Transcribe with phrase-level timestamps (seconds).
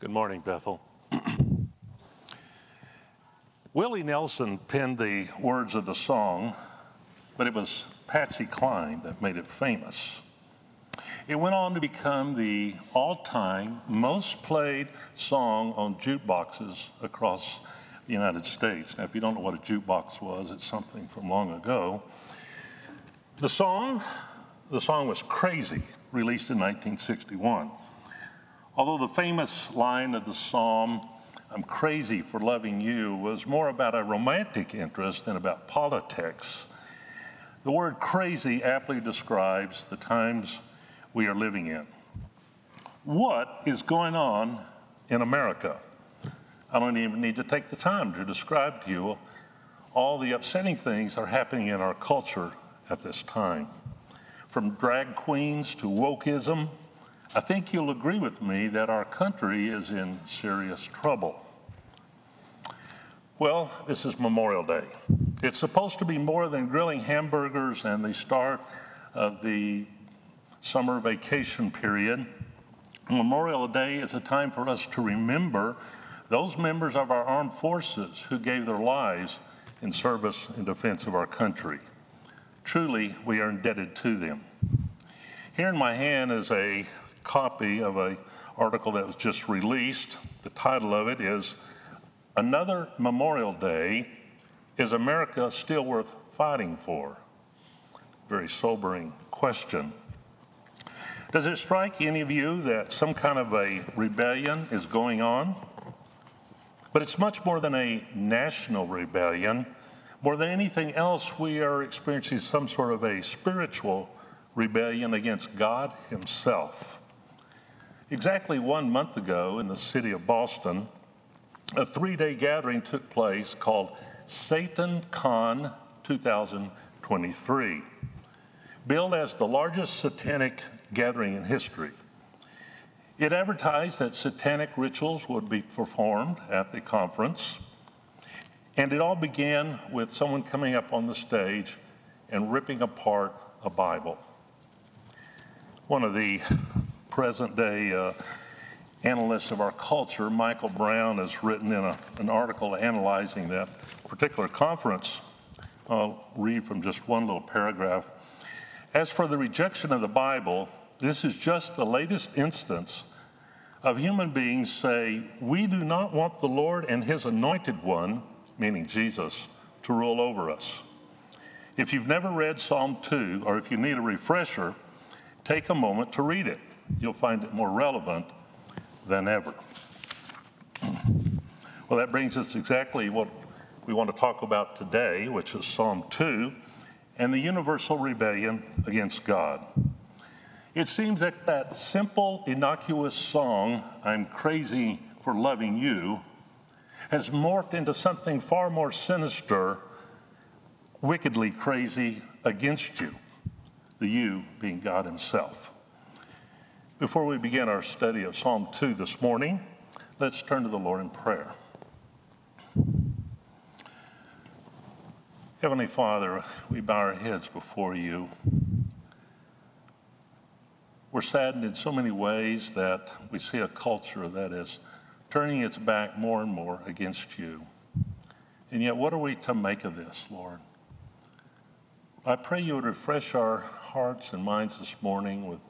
[0.00, 0.80] Good morning, Bethel.
[3.74, 6.54] Willie Nelson penned the words of the song,
[7.36, 10.22] but it was Patsy Cline that made it famous.
[11.28, 17.60] It went on to become the all time most played song on jukeboxes across
[18.06, 18.96] the United States.
[18.96, 22.02] Now, if you don't know what a jukebox was, it's something from long ago.
[23.36, 24.02] The song,
[24.70, 27.70] the song was Crazy, released in 1961.
[28.80, 31.02] Although the famous line of the psalm,
[31.50, 36.66] I'm crazy for loving you, was more about a romantic interest than about politics,
[37.62, 40.60] the word crazy aptly describes the times
[41.12, 41.86] we are living in.
[43.04, 44.64] What is going on
[45.10, 45.78] in America?
[46.72, 49.18] I don't even need to take the time to describe to you
[49.92, 52.52] all the upsetting things that are happening in our culture
[52.88, 53.68] at this time.
[54.48, 56.70] From drag queens to wokeism,
[57.32, 61.40] I think you'll agree with me that our country is in serious trouble.
[63.38, 64.82] Well, this is Memorial Day.
[65.40, 68.60] It's supposed to be more than grilling hamburgers and the start
[69.14, 69.86] of the
[70.60, 72.26] summer vacation period.
[73.08, 75.76] Memorial Day is a time for us to remember
[76.30, 79.38] those members of our armed forces who gave their lives
[79.82, 81.78] in service and defense of our country.
[82.64, 84.40] Truly, we are indebted to them.
[85.56, 86.86] Here in my hand is a
[87.22, 88.16] copy of an
[88.56, 90.18] article that was just released.
[90.42, 91.54] The title of it is
[92.36, 94.08] Another Memorial Day
[94.76, 97.18] Is America Still Worth Fighting For?
[98.28, 99.92] Very sobering question.
[101.32, 105.54] Does it strike any of you that some kind of a rebellion is going on?
[106.92, 109.66] But it's much more than a national rebellion.
[110.22, 114.10] More than anything else, we are experiencing some sort of a spiritual
[114.54, 116.99] rebellion against God Himself.
[118.12, 120.88] Exactly one month ago in the city of Boston,
[121.76, 125.70] a three day gathering took place called Satan Con
[126.02, 127.82] 2023,
[128.88, 130.60] billed as the largest satanic
[130.92, 131.92] gathering in history.
[133.16, 137.60] It advertised that satanic rituals would be performed at the conference,
[138.76, 141.76] and it all began with someone coming up on the stage
[142.28, 143.32] and ripping apart
[143.62, 144.18] a Bible.
[145.86, 146.40] One of the
[147.10, 148.12] present day uh,
[149.02, 153.68] analyst of our culture, Michael Brown, has written in a, an article analyzing that
[154.06, 155.20] particular conference.
[155.88, 158.08] I'll read from just one little paragraph.
[158.94, 163.04] As for the rejection of the Bible, this is just the latest instance
[163.82, 168.22] of human beings say, We do not want the Lord and His anointed one,
[168.58, 169.48] meaning Jesus,
[169.84, 170.82] to rule over us.
[171.76, 174.74] If you've never read Psalm 2, or if you need a refresher,
[175.44, 176.60] take a moment to read it.
[176.98, 178.26] You'll find it more relevant
[179.06, 179.54] than ever.
[181.88, 183.28] Well, that brings us exactly what
[183.86, 186.52] we want to talk about today, which is Psalm 2
[187.18, 189.64] and the universal rebellion against God.
[190.74, 196.20] It seems that that simple, innocuous song, I'm Crazy for Loving You,
[197.10, 199.78] has morphed into something far more sinister,
[201.00, 203.16] wickedly crazy against you,
[203.98, 205.72] the you being God Himself.
[207.00, 209.58] Before we begin our study of Psalm 2 this morning,
[210.18, 211.50] let's turn to the Lord in prayer.
[215.62, 218.28] Heavenly Father, we bow our heads before you.
[221.10, 224.78] We're saddened in so many ways that we see a culture that is
[225.30, 227.62] turning its back more and more against you.
[228.70, 230.58] And yet, what are we to make of this, Lord?
[232.26, 235.60] I pray you would refresh our hearts and minds this morning with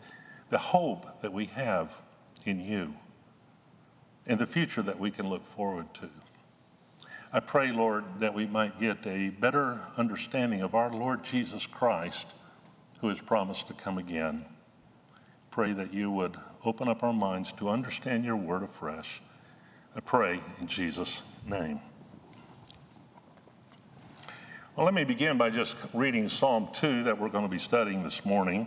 [0.51, 1.97] the hope that we have
[2.45, 2.95] in you
[4.27, 6.11] and the future that we can look forward to.
[7.33, 12.27] I pray, Lord, that we might get a better understanding of our Lord Jesus Christ,
[13.01, 14.45] who has promised to come again.
[15.51, 19.23] Pray that you would open up our minds to understand your word afresh.
[19.95, 21.81] I pray in Jesus' name.
[24.77, 28.03] Well, let me begin by just reading Psalm 2 that we're going to be studying
[28.03, 28.67] this morning.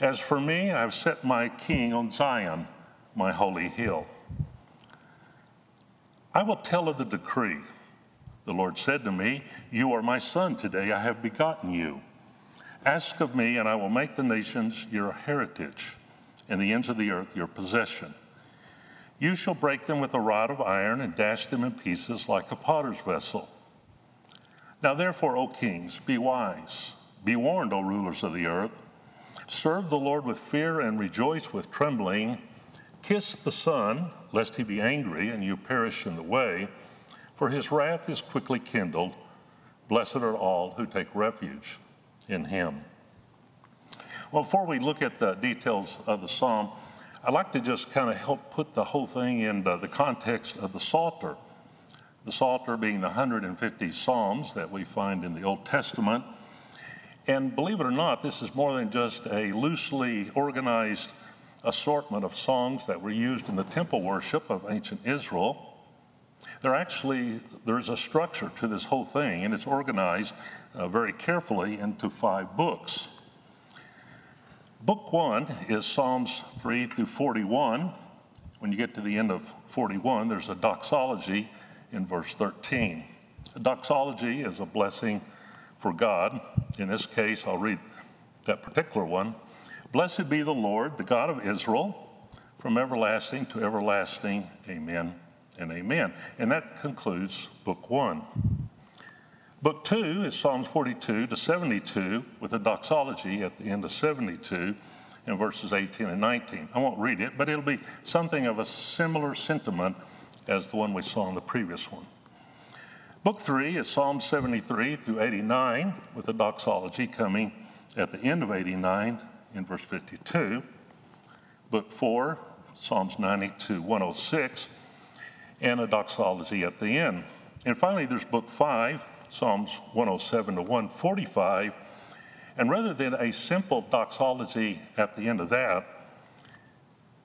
[0.00, 2.66] as for me, I've set my king on Zion,
[3.14, 4.06] my holy hill.
[6.34, 7.58] I will tell of the decree.
[8.44, 12.00] The Lord said to me, You are my son, today I have begotten you.
[12.84, 15.94] Ask of me, and I will make the nations your heritage,
[16.48, 18.14] and the ends of the earth your possession.
[19.18, 22.52] You shall break them with a rod of iron and dash them in pieces like
[22.52, 23.48] a potter's vessel.
[24.80, 26.94] Now, therefore, O kings, be wise.
[27.24, 28.82] Be warned, O rulers of the earth.
[29.48, 32.38] Serve the Lord with fear and rejoice with trembling.
[33.02, 36.68] Kiss the Son, lest he be angry and you perish in the way,
[37.34, 39.14] for his wrath is quickly kindled.
[39.88, 41.78] Blessed are all who take refuge
[42.28, 42.84] in him.
[44.30, 46.70] Well, before we look at the details of the psalm,
[47.24, 50.74] I'd like to just kind of help put the whole thing in the, context of
[50.74, 51.36] the Psalter.
[52.26, 56.24] The Psalter being the 150 Psalms that we find in the Old Testament.
[57.28, 61.10] And believe it or not, this is more than just a loosely organized
[61.62, 65.76] assortment of songs that were used in the temple worship of ancient Israel.
[66.62, 70.32] There actually there's a structure to this whole thing, and it's organized
[70.74, 73.08] uh, very carefully into five books.
[74.80, 77.90] Book one is Psalms 3 through 41.
[78.60, 81.50] When you get to the end of 41, there's a doxology
[81.92, 83.04] in verse 13.
[83.54, 85.20] A doxology is a blessing
[85.78, 86.40] for God.
[86.78, 87.78] In this case, I'll read
[88.44, 89.34] that particular one.
[89.92, 92.10] Blessed be the Lord, the God of Israel,
[92.58, 94.46] from everlasting to everlasting.
[94.68, 95.14] Amen
[95.58, 96.12] and amen.
[96.38, 98.22] And that concludes book one.
[99.60, 104.74] Book two is Psalms 42 to 72 with a doxology at the end of 72
[105.26, 106.68] in verses 18 and 19.
[106.74, 109.96] I won't read it, but it'll be something of a similar sentiment
[110.46, 112.04] as the one we saw in the previous one.
[113.24, 117.50] Book three is Psalm 73 through 89 with a doxology coming
[117.96, 119.18] at the end of 89
[119.56, 120.62] in verse 52.
[121.72, 122.38] Book four,
[122.76, 124.68] Psalms 90 to 106,
[125.60, 127.24] and a doxology at the end.
[127.66, 131.76] And finally, there's book five, Psalms 107 to 145.
[132.56, 135.86] And rather than a simple doxology at the end of that,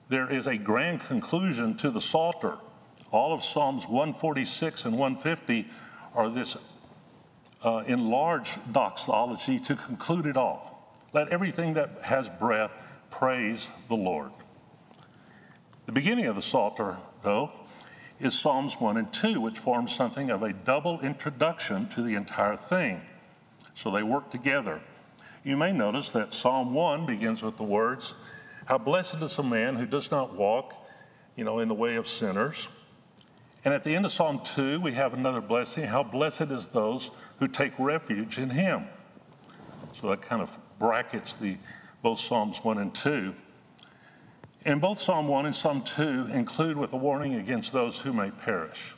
[0.08, 2.58] there is a grand conclusion to the Psalter.
[3.14, 5.68] All of Psalms 146 and 150
[6.16, 6.56] are this
[7.62, 10.92] uh, enlarged doxology to conclude it all.
[11.12, 12.72] Let everything that has breath
[13.12, 14.32] praise the Lord.
[15.86, 17.52] The beginning of the Psalter, though,
[18.18, 22.56] is Psalms 1 and 2, which forms something of a double introduction to the entire
[22.56, 23.00] thing.
[23.74, 24.80] So they work together.
[25.44, 28.16] You may notice that Psalm 1 begins with the words,
[28.66, 30.74] How blessed is a man who does not walk,
[31.36, 32.66] you know, in the way of sinners.
[33.64, 35.84] And at the end of Psalm 2, we have another blessing.
[35.84, 38.84] How blessed is those who take refuge in him.
[39.94, 41.56] So that kind of brackets the
[42.02, 43.34] both Psalms 1 and 2.
[44.66, 48.30] And both Psalm 1 and Psalm 2 include with a warning against those who may
[48.30, 48.94] perish.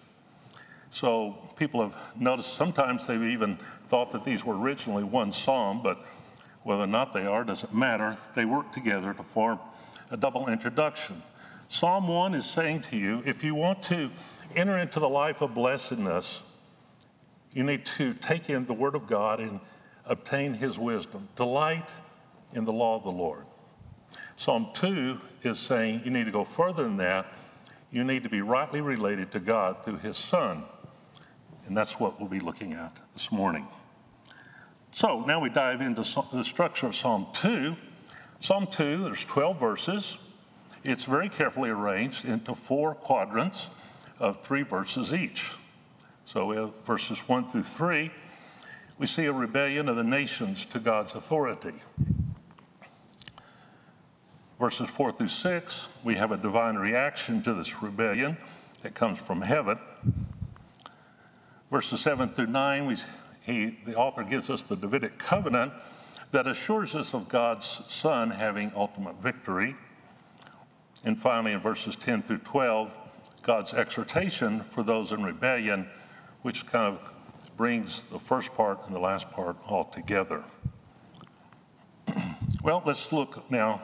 [0.91, 6.05] So people have noticed sometimes they've even thought that these were originally one psalm, but
[6.65, 8.17] whether or not they are doesn't matter.
[8.35, 9.61] They work together to form
[10.11, 11.23] a double introduction.
[11.69, 14.11] Psalm 1 is saying to you if you want to
[14.55, 16.43] enter into the life of blessedness,
[17.53, 19.61] you need to take in the Word of God and
[20.05, 21.29] obtain His wisdom.
[21.35, 21.91] Delight
[22.53, 23.45] in the law of the Lord.
[24.37, 27.27] Psalm 2 is saying you need to go further than that.
[27.91, 30.65] You need to be rightly related to God through His Son.
[31.67, 33.67] And that's what we'll be looking at this morning.
[34.93, 37.75] So now we dive into the structure of Psalm 2.
[38.39, 40.19] Psalm 2, there's 12 verses.
[40.89, 43.71] It's very carefully arranged into four quadrants
[44.21, 45.51] of three verses each.
[46.25, 48.13] So we have verses 1 through 3.
[48.97, 51.73] We see a rebellion of the nations to God's authority.
[54.61, 58.37] Verses 4 through 6, we have a divine reaction to this rebellion
[58.83, 59.81] that comes from heaven.
[61.69, 62.97] Verses 7 through 9, we,
[63.45, 65.73] he, the author gives us the Davidic covenant
[66.31, 69.75] that assures us of God's Son having ultimate victory.
[71.05, 72.97] And finally, in verses 10 through 12,
[73.43, 75.89] God's exhortation for those in rebellion,
[76.43, 80.43] which kind of brings the first part and the last part all together.
[82.63, 83.81] well, let's look now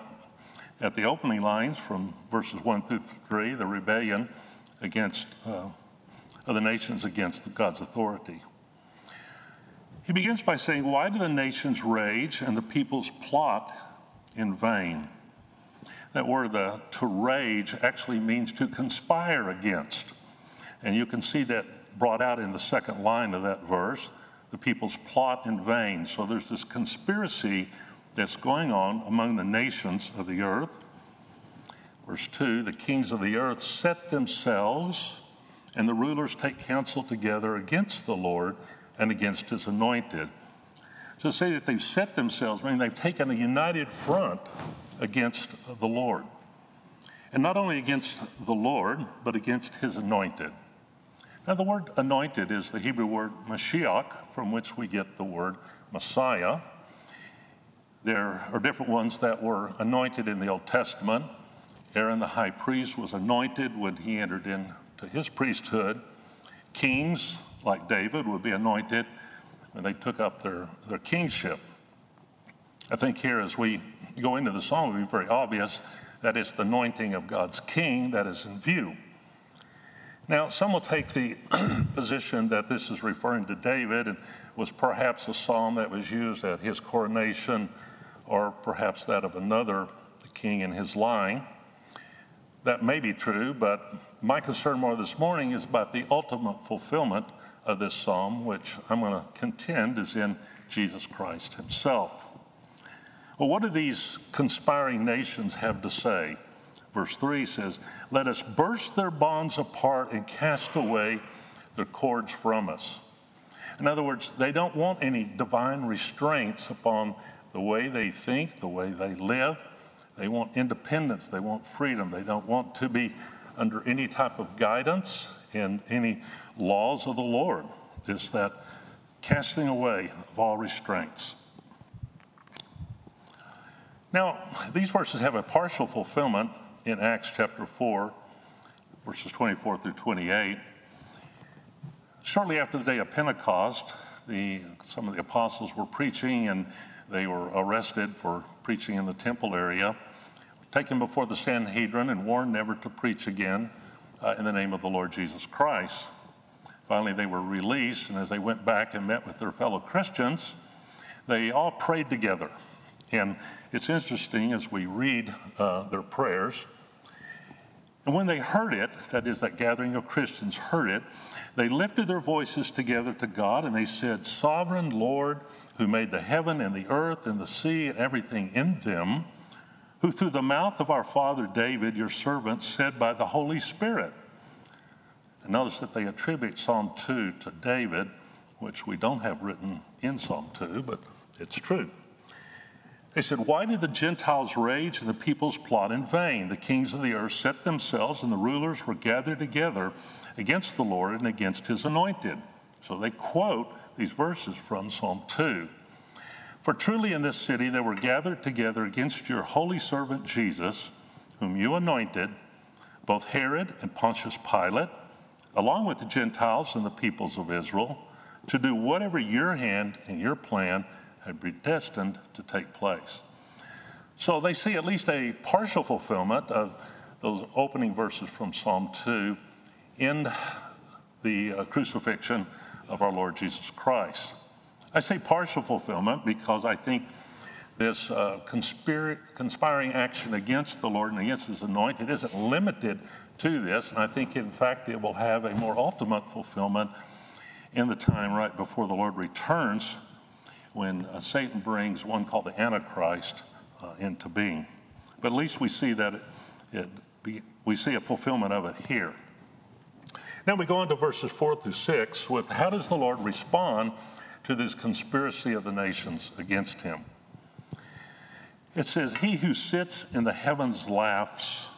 [0.80, 4.28] at the opening lines from verses 1 through 3, the rebellion
[4.80, 5.68] against uh,
[6.46, 8.42] of the nations against God's authority.
[10.04, 13.72] He begins by saying, Why do the nations rage and the peoples plot
[14.36, 15.08] in vain?
[16.12, 20.06] That word, the, to rage, actually means to conspire against.
[20.82, 21.64] And you can see that
[21.98, 24.10] brought out in the second line of that verse.
[24.50, 26.04] The peoples plot in vain.
[26.04, 27.68] So there's this conspiracy
[28.14, 30.70] that's going on among the nations of the earth.
[32.06, 35.20] Verse 2 the kings of the earth set themselves
[35.74, 38.56] and the rulers take counsel together against the Lord
[38.98, 40.28] and against his anointed.
[41.18, 44.40] So to say that they've set themselves, I mean, they've taken a united front
[45.02, 46.24] against the Lord.
[47.32, 50.52] And not only against the Lord, but against his anointed.
[51.46, 55.56] Now, the word anointed is the Hebrew word Mashiach, from which we get the word
[55.92, 56.60] Messiah.
[58.04, 61.24] There are different ones that were anointed in the Old Testament.
[61.96, 66.00] Aaron the high priest was anointed when he entered into his priesthood.
[66.72, 69.04] Kings, like David, would be anointed
[69.72, 71.58] when they took up their, their kingship.
[72.90, 73.80] I think here, as we
[74.20, 75.80] go into the song, it will be very obvious
[76.20, 78.96] that it's the anointing of God's king that is in view.
[80.28, 81.36] Now, some will take the
[81.94, 84.16] position that this is referring to David and
[84.54, 87.68] was perhaps a psalm that was used at his coronation
[88.26, 89.88] or perhaps that of another
[90.32, 91.44] king in his line.
[92.64, 97.26] That may be true, but my concern more this morning is about the ultimate fulfillment
[97.64, 100.36] of this psalm, which I'm going to contend is in
[100.68, 102.31] Jesus Christ himself.
[103.38, 106.36] Well, what do these conspiring nations have to say?
[106.94, 111.20] Verse 3 says, Let us burst their bonds apart and cast away
[111.76, 113.00] their cords from us.
[113.80, 117.14] In other words, they don't want any divine restraints upon
[117.52, 119.56] the way they think, the way they live.
[120.16, 122.10] They want independence, they want freedom.
[122.10, 123.14] They don't want to be
[123.56, 126.22] under any type of guidance and any
[126.58, 127.64] laws of the Lord.
[128.06, 128.52] It's that
[129.22, 131.34] casting away of all restraints.
[134.12, 134.42] Now,
[134.74, 136.50] these verses have a partial fulfillment
[136.84, 138.12] in Acts chapter 4,
[139.06, 140.58] verses 24 through 28.
[142.22, 143.94] Shortly after the day of Pentecost,
[144.28, 146.66] the, some of the apostles were preaching and
[147.10, 149.96] they were arrested for preaching in the temple area,
[150.72, 153.70] taken before the Sanhedrin and warned never to preach again
[154.20, 156.04] uh, in the name of the Lord Jesus Christ.
[156.86, 160.52] Finally, they were released, and as they went back and met with their fellow Christians,
[161.26, 162.50] they all prayed together.
[163.12, 163.36] And
[163.72, 166.66] it's interesting as we read uh, their prayers.
[168.04, 171.02] And when they heard it, that is, that gathering of Christians heard it,
[171.54, 175.40] they lifted their voices together to God and they said, Sovereign Lord,
[175.78, 179.24] who made the heaven and the earth and the sea and everything in them,
[180.00, 184.12] who through the mouth of our father David, your servant, said by the Holy Spirit.
[185.44, 188.08] And notice that they attribute Psalm 2 to David,
[188.58, 190.98] which we don't have written in Psalm 2, but
[191.38, 191.90] it's true.
[193.14, 196.48] They said, Why did the Gentiles rage and the peoples plot in vain?
[196.48, 199.92] The kings of the earth set themselves, and the rulers were gathered together
[200.38, 202.38] against the Lord and against his anointed.
[202.80, 205.68] So they quote these verses from Psalm 2.
[206.62, 210.90] For truly in this city they were gathered together against your holy servant Jesus,
[211.38, 212.30] whom you anointed,
[213.04, 214.88] both Herod and Pontius Pilate,
[215.54, 217.98] along with the Gentiles and the peoples of Israel,
[218.46, 220.84] to do whatever your hand and your plan
[221.24, 223.22] had predestined to take place.
[224.16, 226.74] So they see at least a partial fulfillment of
[227.20, 229.36] those opening verses from Psalm 2
[229.98, 230.28] in
[231.22, 232.46] the uh, crucifixion
[232.88, 234.32] of our Lord Jesus Christ.
[234.94, 237.04] I say partial fulfillment because I think
[237.78, 243.00] this uh, conspir- conspiring action against the Lord and against his anointed isn't limited
[243.38, 243.90] to this.
[243.90, 246.90] And I think, in fact, it will have a more ultimate fulfillment
[247.72, 249.96] in the time right before the Lord returns
[250.72, 253.42] when uh, Satan brings one called the Antichrist
[253.82, 254.66] uh, into being.
[255.20, 256.22] But at least we see that it,
[256.72, 256.88] it
[257.22, 259.14] be, we see a fulfillment of it here.
[260.46, 263.92] Now we go on to verses four through six with how does the Lord respond
[264.44, 267.04] to this conspiracy of the nations against him?
[268.74, 271.68] It says, He who sits in the heavens laughs,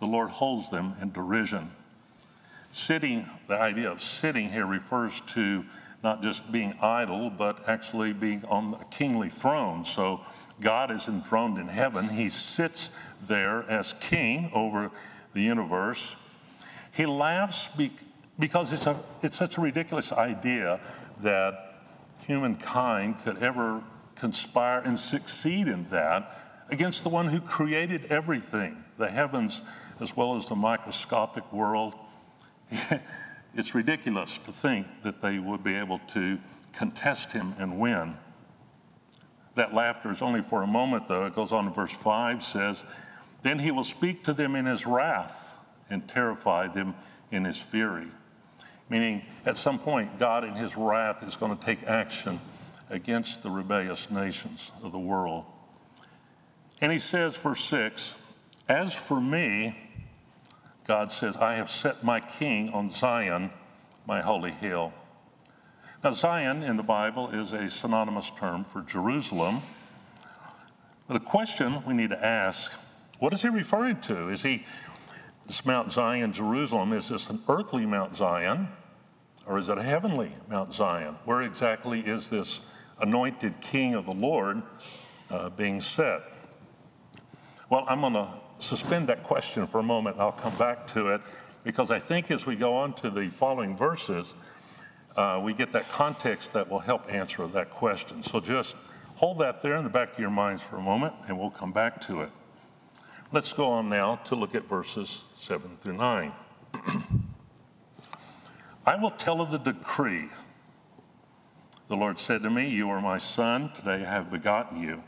[0.00, 1.72] the Lord holds them in derision.
[2.70, 5.64] Sitting, the idea of sitting here refers to
[6.06, 9.84] not just being idle, but actually being on a kingly throne.
[9.84, 10.20] So
[10.60, 12.08] God is enthroned in heaven.
[12.08, 12.90] He sits
[13.26, 14.92] there as king over
[15.32, 16.14] the universe.
[16.92, 17.66] He laughs
[18.38, 20.78] because it's, a, it's such a ridiculous idea
[21.22, 21.80] that
[22.24, 23.82] humankind could ever
[24.14, 26.38] conspire and succeed in that
[26.70, 29.60] against the one who created everything, the heavens
[29.98, 31.94] as well as the microscopic world.
[33.56, 36.38] it's ridiculous to think that they would be able to
[36.72, 38.16] contest him and win.
[39.54, 41.24] That laughter is only for a moment, though.
[41.24, 42.84] It goes on in verse 5 says,
[43.42, 45.54] Then he will speak to them in his wrath
[45.88, 46.94] and terrify them
[47.30, 48.08] in his fury.
[48.90, 52.38] Meaning, at some point, God in his wrath is going to take action
[52.90, 55.44] against the rebellious nations of the world.
[56.82, 58.14] And he says, verse 6,
[58.68, 59.85] As for me,
[60.86, 63.50] God says, I have set my king on Zion,
[64.06, 64.92] my holy hill.
[66.04, 69.62] Now, Zion in the Bible is a synonymous term for Jerusalem.
[71.08, 72.72] But the question we need to ask
[73.18, 74.28] what is he referring to?
[74.28, 74.64] Is he,
[75.46, 78.68] this Mount Zion, Jerusalem, is this an earthly Mount Zion
[79.46, 81.16] or is it a heavenly Mount Zion?
[81.24, 82.60] Where exactly is this
[83.00, 84.62] anointed king of the Lord
[85.30, 86.22] uh, being set?
[87.70, 90.16] Well, I'm going to suspend that question for a moment.
[90.18, 91.20] I'll come back to it
[91.64, 94.34] because I think as we go on to the following verses,
[95.16, 98.22] uh, we get that context that will help answer that question.
[98.22, 98.76] So just
[99.16, 101.72] hold that there in the back of your minds for a moment and we'll come
[101.72, 102.30] back to it.
[103.32, 106.32] Let's go on now to look at verses 7 through 9.
[108.86, 110.28] I will tell of the decree.
[111.88, 115.02] The Lord said to me, You are my son, today I have begotten you.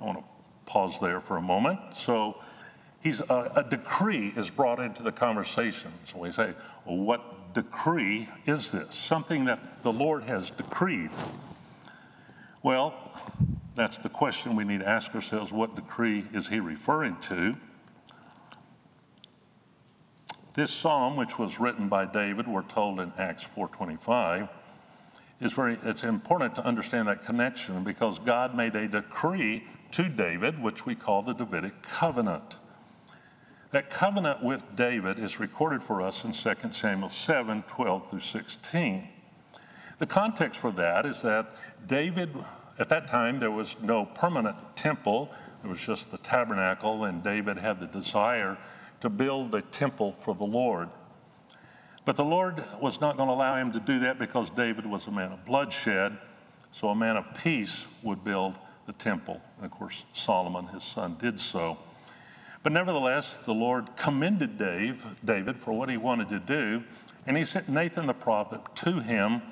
[0.00, 0.24] I want to
[0.66, 1.78] pause there for a moment.
[1.94, 2.40] So,
[3.02, 5.92] he's a, a decree is brought into the conversation.
[6.04, 6.52] So we say,
[6.86, 8.94] well, what decree is this?
[8.94, 11.10] Something that the Lord has decreed.
[12.62, 12.94] Well,
[13.74, 15.52] that's the question we need to ask ourselves.
[15.52, 17.56] What decree is he referring to?
[20.54, 24.50] This psalm, which was written by David, we're told in Acts 4:25,
[25.40, 30.62] is very it's important to understand that connection because God made a decree to David,
[30.62, 32.58] which we call the Davidic covenant.
[33.72, 39.08] That covenant with David is recorded for us in 2 Samuel 7 12 through 16.
[39.98, 42.28] The context for that is that David,
[42.78, 45.30] at that time, there was no permanent temple,
[45.62, 48.58] there was just the tabernacle, and David had the desire
[49.00, 50.90] to build a temple for the Lord.
[52.04, 55.06] But the Lord was not going to allow him to do that because David was
[55.06, 56.18] a man of bloodshed,
[56.72, 59.40] so a man of peace would build the temple.
[59.56, 61.78] And of course, Solomon, his son, did so.
[62.62, 66.84] But nevertheless, the Lord commended Dave, David for what he wanted to do,
[67.26, 69.42] and he sent Nathan the prophet to him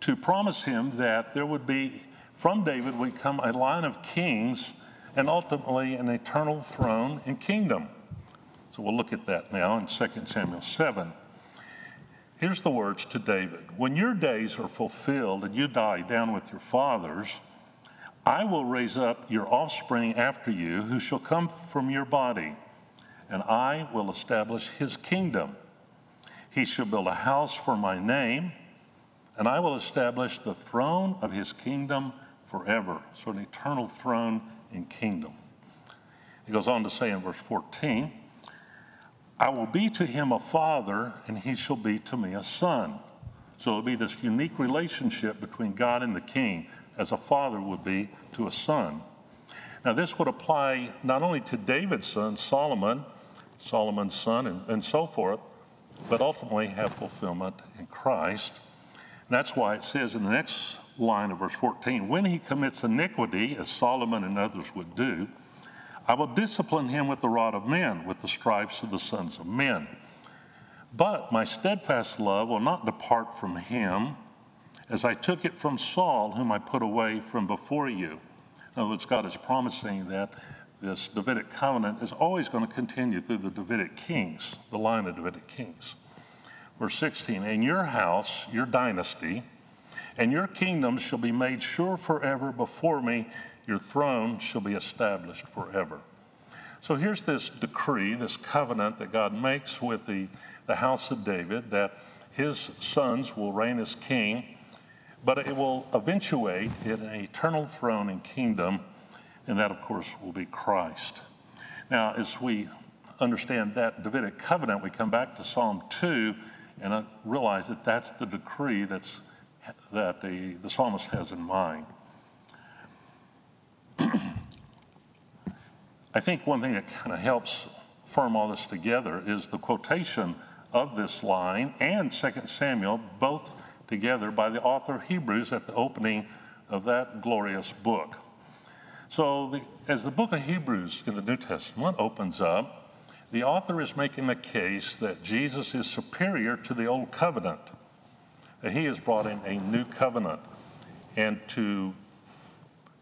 [0.00, 2.02] to promise him that there would be,
[2.34, 4.72] from David would come a line of kings
[5.16, 7.88] and ultimately an eternal throne and kingdom.
[8.70, 11.12] So we'll look at that now in 2 Samuel 7.
[12.36, 16.50] Here's the words to David When your days are fulfilled and you die down with
[16.52, 17.40] your fathers,
[18.26, 22.56] I will raise up your offspring after you, who shall come from your body,
[23.30, 25.54] and I will establish his kingdom.
[26.50, 28.50] He shall build a house for my name,
[29.36, 32.12] and I will establish the throne of his kingdom
[32.46, 33.00] forever.
[33.14, 35.32] So, an eternal throne and kingdom.
[36.46, 38.10] He goes on to say in verse 14,
[39.38, 42.98] I will be to him a father, and he shall be to me a son.
[43.58, 47.84] So it'll be this unique relationship between God and the king as a father would
[47.84, 49.02] be to a son.
[49.84, 53.04] Now, this would apply not only to David's son, Solomon,
[53.58, 55.40] Solomon's son, and, and so forth,
[56.10, 58.52] but ultimately have fulfillment in Christ.
[58.94, 62.84] And that's why it says in the next line of verse 14 when he commits
[62.84, 65.28] iniquity, as Solomon and others would do,
[66.08, 69.38] I will discipline him with the rod of men, with the stripes of the sons
[69.38, 69.88] of men.
[70.96, 74.16] But my steadfast love will not depart from him
[74.88, 78.20] as I took it from Saul, whom I put away from before you.
[78.76, 80.34] In other words, God is promising that
[80.80, 85.16] this Davidic covenant is always going to continue through the Davidic kings, the line of
[85.16, 85.94] Davidic kings.
[86.78, 89.42] Verse 16, in your house, your dynasty,
[90.18, 93.28] and your kingdom shall be made sure forever before me,
[93.66, 96.00] your throne shall be established forever.
[96.80, 100.28] So here's this decree, this covenant that God makes with the,
[100.66, 101.98] the house of David that
[102.30, 104.55] his sons will reign as king
[105.26, 108.78] but it will eventuate in an eternal throne and kingdom,
[109.48, 111.20] and that, of course, will be Christ.
[111.90, 112.68] Now, as we
[113.18, 116.32] understand that Davidic covenant, we come back to Psalm 2
[116.80, 119.20] and uh, realize that that's the decree that's,
[119.92, 121.86] that the, the psalmist has in mind.
[126.14, 127.66] I think one thing that kind of helps
[128.04, 130.36] firm all this together is the quotation
[130.72, 133.50] of this line and 2 Samuel, both
[133.86, 136.26] together by the author of Hebrews at the opening
[136.68, 138.16] of that glorious book.
[139.08, 142.92] So, the, as the book of Hebrews in the New Testament opens up,
[143.30, 147.60] the author is making the case that Jesus is superior to the old covenant,
[148.62, 150.40] that he has brought in a new covenant.
[151.16, 151.94] And to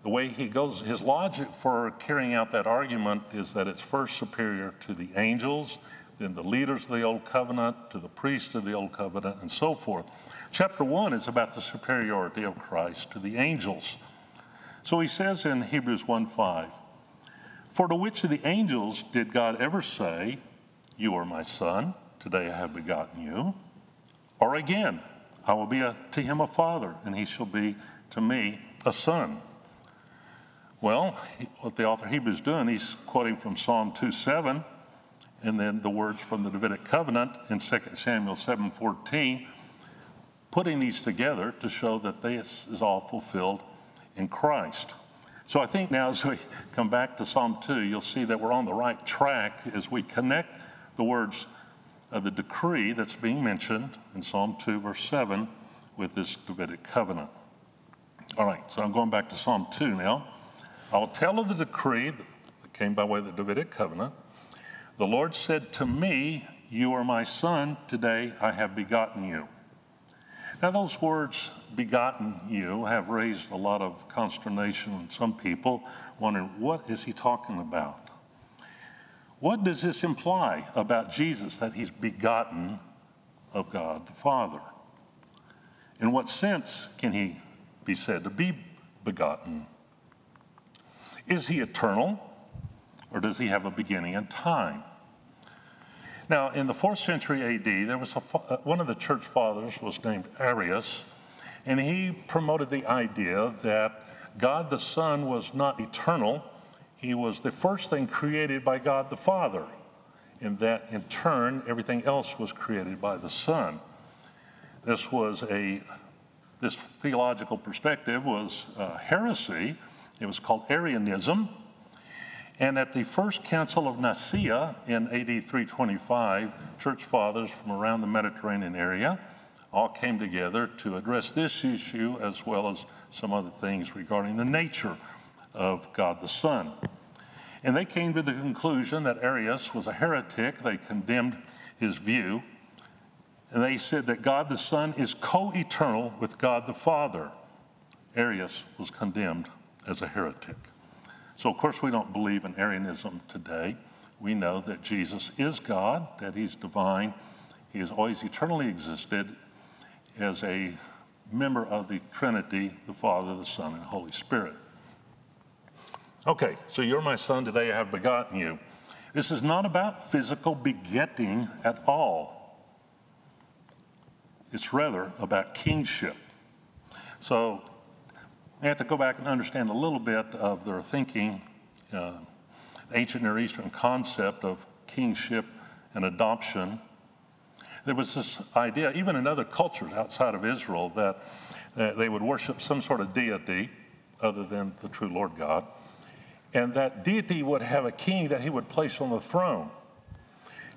[0.03, 4.18] the way he goes, his logic for carrying out that argument is that it's first
[4.18, 5.79] superior to the angels,
[6.18, 9.50] then the leaders of the old covenant, to the priests of the old covenant, and
[9.50, 10.07] so forth.
[10.50, 13.96] Chapter 1 is about the superiority of Christ to the angels.
[14.83, 16.68] So he says in Hebrews 1 5,
[17.72, 20.38] For to which of the angels did God ever say,
[20.96, 23.55] You are my son, today I have begotten you.
[24.38, 25.00] Or again,
[25.46, 27.77] I will be a, to him a father, and he shall be
[28.11, 29.40] to me a son.
[30.81, 31.18] Well,
[31.61, 34.62] what the author Hebrews doing, he's quoting from Psalm 2 7,
[35.44, 39.46] and then the words from the Davidic covenant in 2 Samuel 7:14,
[40.50, 43.62] putting these together to show that this is all fulfilled
[44.16, 44.94] in Christ.
[45.46, 46.38] So I think now as we
[46.72, 50.02] come back to Psalm 2, you'll see that we're on the right track as we
[50.02, 50.48] connect
[50.96, 51.46] the words
[52.11, 55.46] of the decree that's being mentioned in Psalm 2, verse 7,
[55.96, 57.28] with this Davidic covenant.
[58.38, 60.26] All right, so I'm going back to Psalm 2 now.
[60.92, 64.14] I will tell of the decree that came by way of the Davidic covenant.
[64.96, 69.48] The Lord said to me, You are my son, today I have begotten you.
[70.62, 75.83] Now, those words, begotten you, have raised a lot of consternation in some people,
[76.20, 78.09] wondering, what is he talking about?
[79.40, 82.78] What does this imply about Jesus that he's begotten
[83.52, 84.61] of God the Father?
[85.98, 87.40] In what sense can he
[87.85, 88.57] be said to be
[89.02, 89.66] begotten?
[91.26, 92.20] Is he eternal
[93.14, 94.83] or does he have a beginning in time?
[96.29, 99.81] Now, in the fourth century AD, there was a, uh, one of the church fathers
[99.81, 101.05] was named Arius,
[101.64, 104.00] and he promoted the idea that
[104.37, 106.42] God the Son was not eternal.
[106.96, 109.64] He was the first thing created by God the Father,
[110.40, 113.81] and that in turn, everything else was created by the Son.
[114.85, 115.83] This was a
[116.61, 119.77] this theological perspective was uh, heresy
[120.20, 121.48] it was called Arianism.
[122.61, 128.07] And at the First Council of Nicaea in AD 325, church fathers from around the
[128.07, 129.19] Mediterranean area
[129.73, 134.45] all came together to address this issue as well as some other things regarding the
[134.45, 134.97] nature
[135.53, 136.73] of God the Son.
[137.64, 140.59] And they came to the conclusion that Arius was a heretic.
[140.59, 141.37] They condemned
[141.79, 142.43] his view.
[143.51, 147.33] And they said that God the Son is co eternal with God the Father.
[148.14, 149.49] Arius was condemned
[149.88, 150.57] as a heretic.
[151.37, 153.77] So, of course, we don't believe in Arianism today.
[154.20, 157.12] We know that Jesus is God, that He's divine.
[157.73, 159.35] He has always eternally existed
[160.18, 160.73] as a
[161.33, 164.55] member of the Trinity, the Father, the Son, and Holy Spirit.
[166.27, 168.59] Okay, so you're my son, today I have begotten you.
[169.12, 172.64] This is not about physical begetting at all.
[174.51, 176.16] It's rather about kingship.
[177.20, 177.62] So
[178.64, 181.42] we have to go back and understand a little bit of their thinking,
[181.92, 182.14] uh,
[182.94, 185.44] ancient Near Eastern concept of kingship
[185.92, 186.81] and adoption.
[187.85, 191.22] There was this idea, even in other cultures outside of Israel, that
[191.77, 193.68] uh, they would worship some sort of deity
[194.22, 195.66] other than the true Lord God.
[196.55, 199.68] And that deity would have a king that he would place on the throne.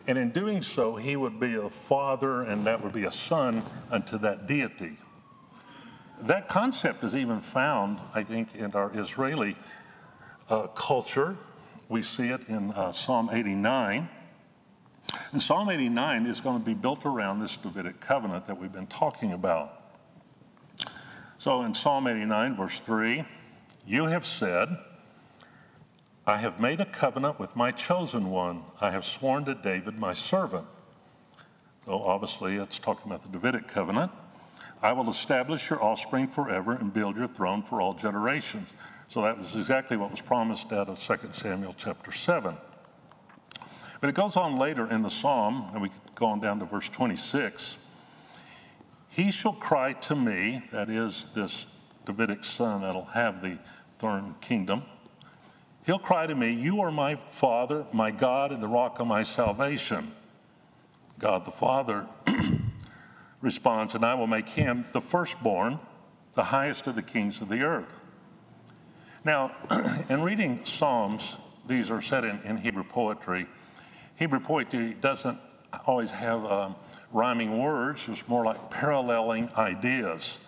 [0.07, 3.63] And in doing so, he would be a father and that would be a son
[3.89, 4.97] unto that deity.
[6.21, 9.55] That concept is even found, I think, in our Israeli
[10.49, 11.37] uh, culture.
[11.89, 14.09] We see it in uh, Psalm 89.
[15.31, 18.87] And Psalm 89 is going to be built around this Davidic covenant that we've been
[18.87, 19.73] talking about.
[21.37, 23.23] So in Psalm 89, verse 3,
[23.85, 24.75] you have said,
[26.25, 28.63] I have made a covenant with my chosen one.
[28.81, 30.65] I have sworn to David, my servant.
[31.85, 34.11] So obviously, it's talking about the Davidic covenant.
[34.81, 38.73] I will establish your offspring forever and build your throne for all generations.
[39.09, 42.55] So that was exactly what was promised out of 2 Samuel chapter 7.
[43.99, 46.87] But it goes on later in the psalm, and we go on down to verse
[46.89, 47.77] 26.
[49.09, 51.65] He shall cry to me, that is, this
[52.05, 53.57] Davidic son that'll have the
[53.97, 54.83] thorn kingdom.
[55.85, 59.23] He'll cry to me, You are my Father, my God, and the rock of my
[59.23, 60.11] salvation.
[61.17, 62.05] God the Father
[63.41, 65.79] responds, And I will make him the firstborn,
[66.33, 67.93] the highest of the kings of the earth.
[69.23, 69.55] Now,
[70.09, 73.45] in reading Psalms, these are set in, in Hebrew poetry.
[74.15, 75.39] Hebrew poetry doesn't
[75.85, 76.75] always have um,
[77.11, 80.39] rhyming words, it's more like paralleling ideas.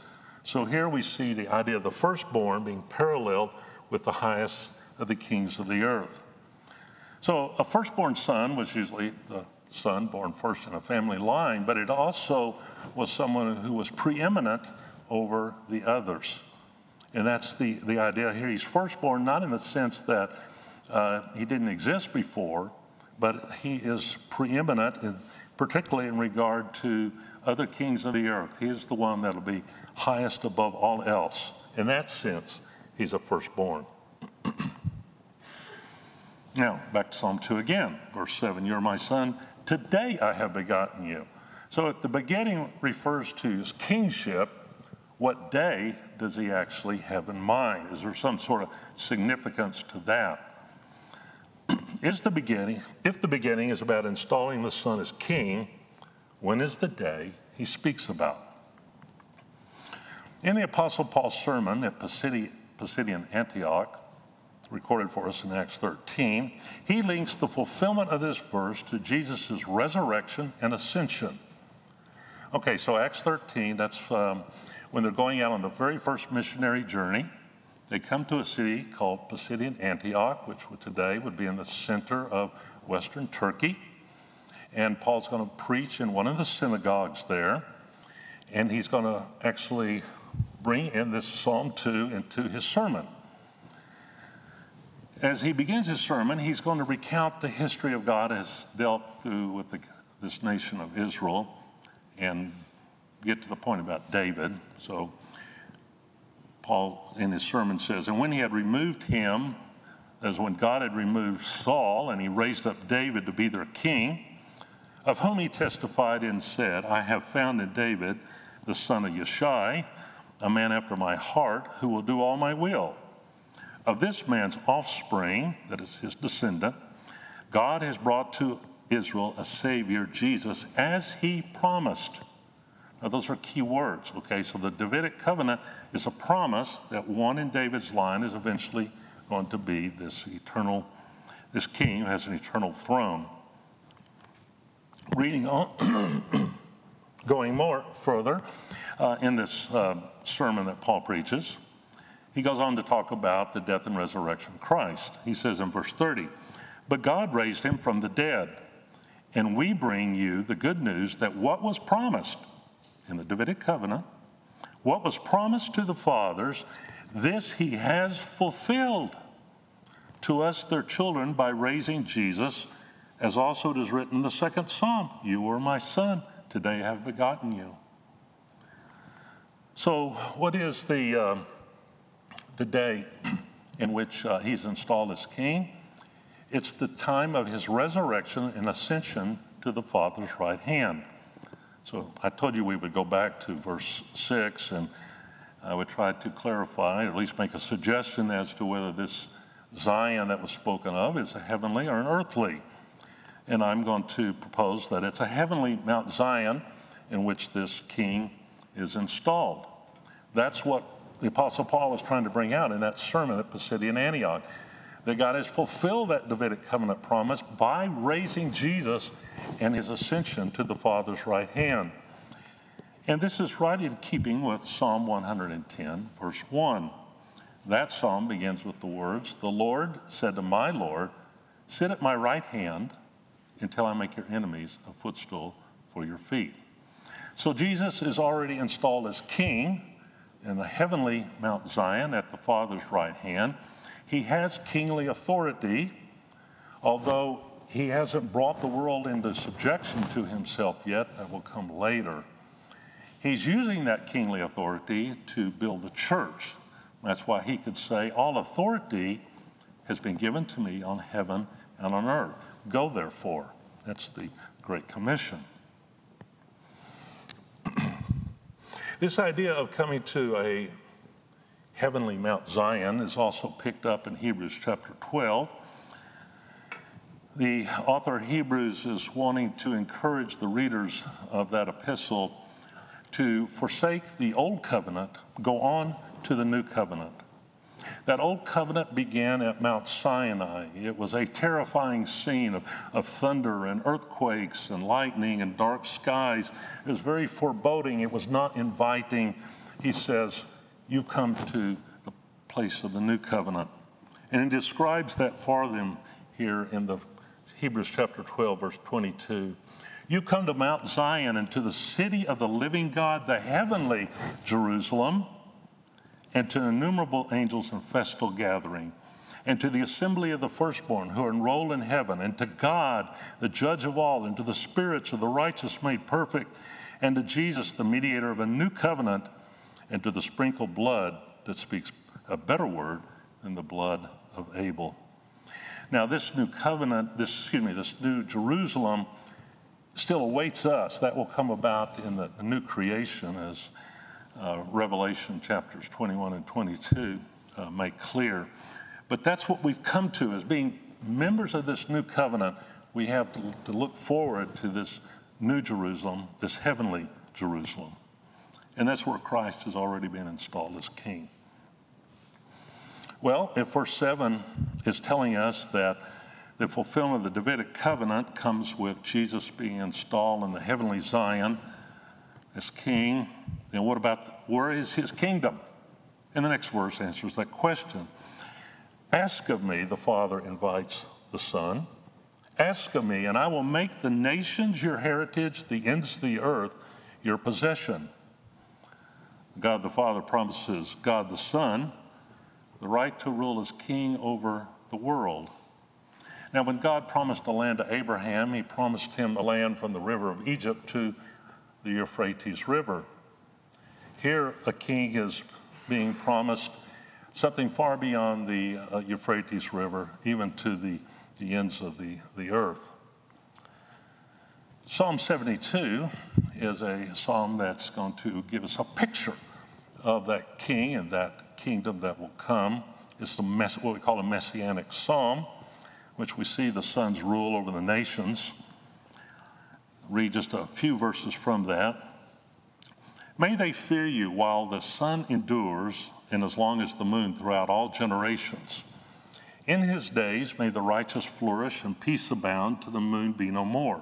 [0.44, 3.52] So here we see the idea of the firstborn being paralleled
[3.90, 6.24] with the highest of the kings of the earth.
[7.22, 11.78] So a firstborn son was usually the son born first in a family line, but
[11.78, 12.56] it also
[12.96, 14.64] was someone who was preeminent
[15.10, 16.42] over the others.
[17.14, 18.48] And that's the, the idea here.
[18.48, 20.32] He's firstborn, not in the sense that
[20.90, 22.72] uh, he didn't exist before,
[23.20, 25.16] but he is preeminent, in,
[25.58, 27.12] particularly in regard to
[27.46, 28.58] other kings of the earth.
[28.60, 29.64] He is the one that'll be
[29.96, 31.52] highest above all else.
[31.78, 32.62] In that sense,
[32.98, 33.86] he's a firstborn.
[36.56, 39.36] now, back to Psalm 2 again, verse 7 You're my son,
[39.70, 41.28] Today I have begotten you.
[41.70, 44.50] So if the beginning refers to his kingship.
[45.20, 47.92] What day does he actually have in mind?
[47.92, 50.74] Is there some sort of significance to that?
[52.02, 55.68] is the beginning, if the beginning is about installing the Son as king,
[56.40, 58.44] when is the day he speaks about?
[60.42, 64.09] In the Apostle Paul's sermon at Pisidian Antioch,
[64.70, 66.52] recorded for us in Acts 13,
[66.86, 71.40] he links the fulfillment of this verse to Jesus' resurrection and ascension.
[72.54, 74.44] Okay, so Acts 13, that's um,
[74.92, 77.26] when they're going out on the very first missionary journey.
[77.90, 82.28] They come to a city called Pisidian Antioch, which today would be in the center
[82.30, 82.52] of
[82.86, 83.78] Western Turkey.
[84.74, 87.64] And Paul's going to preach in one of the synagogues there.
[88.54, 90.04] And he's going to actually
[90.62, 93.08] bring in this Psalm 2 into his sermon.
[95.22, 99.02] As he begins his sermon, he's going to recount the history of God as dealt
[99.22, 99.80] through with the,
[100.22, 101.54] this nation of Israel
[102.18, 102.54] and
[103.26, 104.58] get to the point about David.
[104.78, 105.12] So,
[106.62, 109.56] Paul in his sermon says, And when he had removed him,
[110.22, 114.24] as when God had removed Saul, and he raised up David to be their king,
[115.06, 118.18] of whom he testified and said, I have found in David
[118.66, 119.86] the son of Yeshai,
[120.42, 122.96] a man after my heart, who will do all my will.
[123.86, 126.76] Of this man's offspring, that is his descendant,
[127.52, 132.22] God has brought to Israel a Savior, Jesus, as he promised.
[133.02, 134.44] Now, those are key words, okay?
[134.44, 135.62] So the Davidic covenant
[135.94, 138.92] is a promise that one in David's line is eventually
[139.30, 140.86] going to be this eternal,
[141.54, 143.26] this king who has an eternal throne.
[145.16, 146.54] Reading on,
[147.28, 148.42] going more further
[149.00, 151.58] uh, in this uh, sermon that Paul preaches,
[152.34, 155.18] he goes on to talk about the death and resurrection of Christ.
[155.26, 156.28] He says in verse 30,
[156.88, 158.50] But God raised him from the dead,
[159.34, 162.38] and we bring you the good news that what was promised
[163.10, 164.06] in the Davidic covenant,
[164.84, 166.66] what was promised to the fathers,
[167.14, 169.16] this he has fulfilled
[170.22, 172.68] to us, their children, by raising Jesus,
[173.20, 176.90] as also it is written in the second psalm You are my son, today I
[176.90, 177.76] have begotten you.
[179.74, 181.20] So, what is the.
[181.20, 181.36] Uh,
[182.60, 183.06] the day
[183.80, 185.70] in which uh, he's installed as king.
[186.52, 191.04] It's the time of his resurrection and ascension to the Father's right hand.
[191.86, 194.90] So I told you we would go back to verse 6 and
[195.64, 199.30] I would try to clarify, or at least make a suggestion as to whether this
[199.74, 202.62] Zion that was spoken of is a heavenly or an earthly.
[203.48, 206.62] And I'm going to propose that it's a heavenly Mount Zion
[207.10, 208.32] in which this king
[208.76, 209.66] is installed.
[210.34, 210.84] That's what
[211.20, 214.44] the Apostle Paul was trying to bring out in that sermon at Pisidian Antioch.
[215.06, 219.12] That God has fulfilled that Davidic covenant promise by raising Jesus
[219.60, 221.92] and his ascension to the Father's right hand.
[223.08, 226.90] And this is right in keeping with Psalm 110, verse 1.
[227.66, 231.10] That psalm begins with the words The Lord said to my Lord,
[231.68, 232.92] Sit at my right hand
[233.62, 235.56] until I make your enemies a footstool
[235.94, 236.54] for your feet.
[237.36, 239.89] So Jesus is already installed as king
[240.44, 243.56] in the heavenly Mount Zion at the Father's right hand.
[244.06, 245.92] He has kingly authority,
[246.82, 251.18] although he hasn't brought the world into subjection to himself yet.
[251.18, 252.24] That will come later.
[253.20, 256.56] He's using that kingly authority to build the church.
[257.04, 259.22] That's why he could say, All authority
[259.86, 261.48] has been given to me on heaven
[261.78, 262.36] and on earth.
[262.68, 263.48] Go therefore.
[263.86, 264.30] That's the
[264.62, 265.40] Great Commission.
[269.00, 270.70] This idea of coming to a
[271.72, 275.48] heavenly Mount Zion is also picked up in Hebrews chapter 12.
[277.38, 282.46] The author of Hebrews is wanting to encourage the readers of that epistle
[283.12, 287.14] to forsake the old covenant, go on to the new covenant.
[288.06, 290.68] That old covenant began at Mount Sinai.
[290.76, 292.64] It was a terrifying scene of,
[292.94, 296.52] of thunder and earthquakes and lightning and dark skies.
[296.86, 298.02] It was very foreboding.
[298.02, 299.36] It was not inviting.
[299.82, 300.46] He says,
[300.88, 302.14] You come to the
[302.48, 303.70] place of the new covenant.
[304.32, 305.98] And he describes that for them
[306.38, 306.98] here in the
[307.56, 309.56] Hebrews chapter 12, verse 22.
[310.08, 314.10] You come to Mount Zion and to the city of the living God, the heavenly
[314.44, 315.26] Jerusalem
[316.34, 318.94] and to innumerable angels in festal gathering,
[319.46, 323.08] and to the assembly of the firstborn who are enrolled in heaven, and to God,
[323.40, 326.56] the judge of all, and to the spirits of the righteous made perfect,
[327.02, 329.26] and to Jesus, the mediator of a new covenant,
[329.90, 331.92] and to the sprinkled blood that speaks
[332.28, 333.02] a better word
[333.44, 334.96] than the blood of Abel.
[335.92, 339.08] Now, this new covenant, this, excuse me, this new Jerusalem
[339.94, 341.00] still awaits us.
[341.00, 343.70] That will come about in the new creation as
[344.38, 347.20] uh, Revelation chapters 21 and 22
[347.58, 348.48] uh, make clear.
[349.08, 352.56] But that's what we've come to as being members of this new covenant.
[352.94, 355.00] We have to, to look forward to this
[355.40, 357.94] new Jerusalem, this heavenly Jerusalem.
[358.78, 361.30] And that's where Christ has already been installed as king.
[363.22, 364.42] Well, if verse 7
[364.86, 365.98] is telling us that
[366.58, 371.58] the fulfillment of the Davidic covenant comes with Jesus being installed in the heavenly Zion
[372.56, 373.28] as king,
[373.72, 375.60] then what about where is his kingdom?
[376.36, 378.08] And the next verse answers that question.
[379.12, 381.88] Ask of me, the Father invites the Son.
[382.58, 386.40] Ask of me, and I will make the nations your heritage, the ends of the
[386.40, 386.76] earth
[387.24, 388.10] your possession.
[389.60, 391.92] God the Father promises God the Son
[392.80, 395.50] the right to rule as king over the world.
[396.54, 400.00] Now, when God promised a land to Abraham, he promised him a land from the
[400.00, 401.14] river of Egypt to
[401.84, 403.04] the Euphrates River.
[404.22, 405.44] Here, a king is
[405.88, 406.72] being promised
[407.34, 411.00] something far beyond the uh, Euphrates River, even to the,
[411.38, 412.90] the ends of the, the earth.
[414.86, 416.10] Psalm 72
[416.56, 419.36] is a psalm that's going to give us a picture
[420.04, 422.84] of that king and that kingdom that will come.
[423.20, 425.46] It's the mess, what we call a messianic psalm,
[426.16, 428.54] which we see the Son's rule over the nations.
[430.10, 432.04] Read just a few verses from that.
[433.38, 437.70] May they fear you while the sun endures and as long as the moon throughout
[437.70, 438.84] all generations.
[439.68, 443.64] In his days may the righteous flourish and peace abound to the moon be no
[443.64, 444.02] more.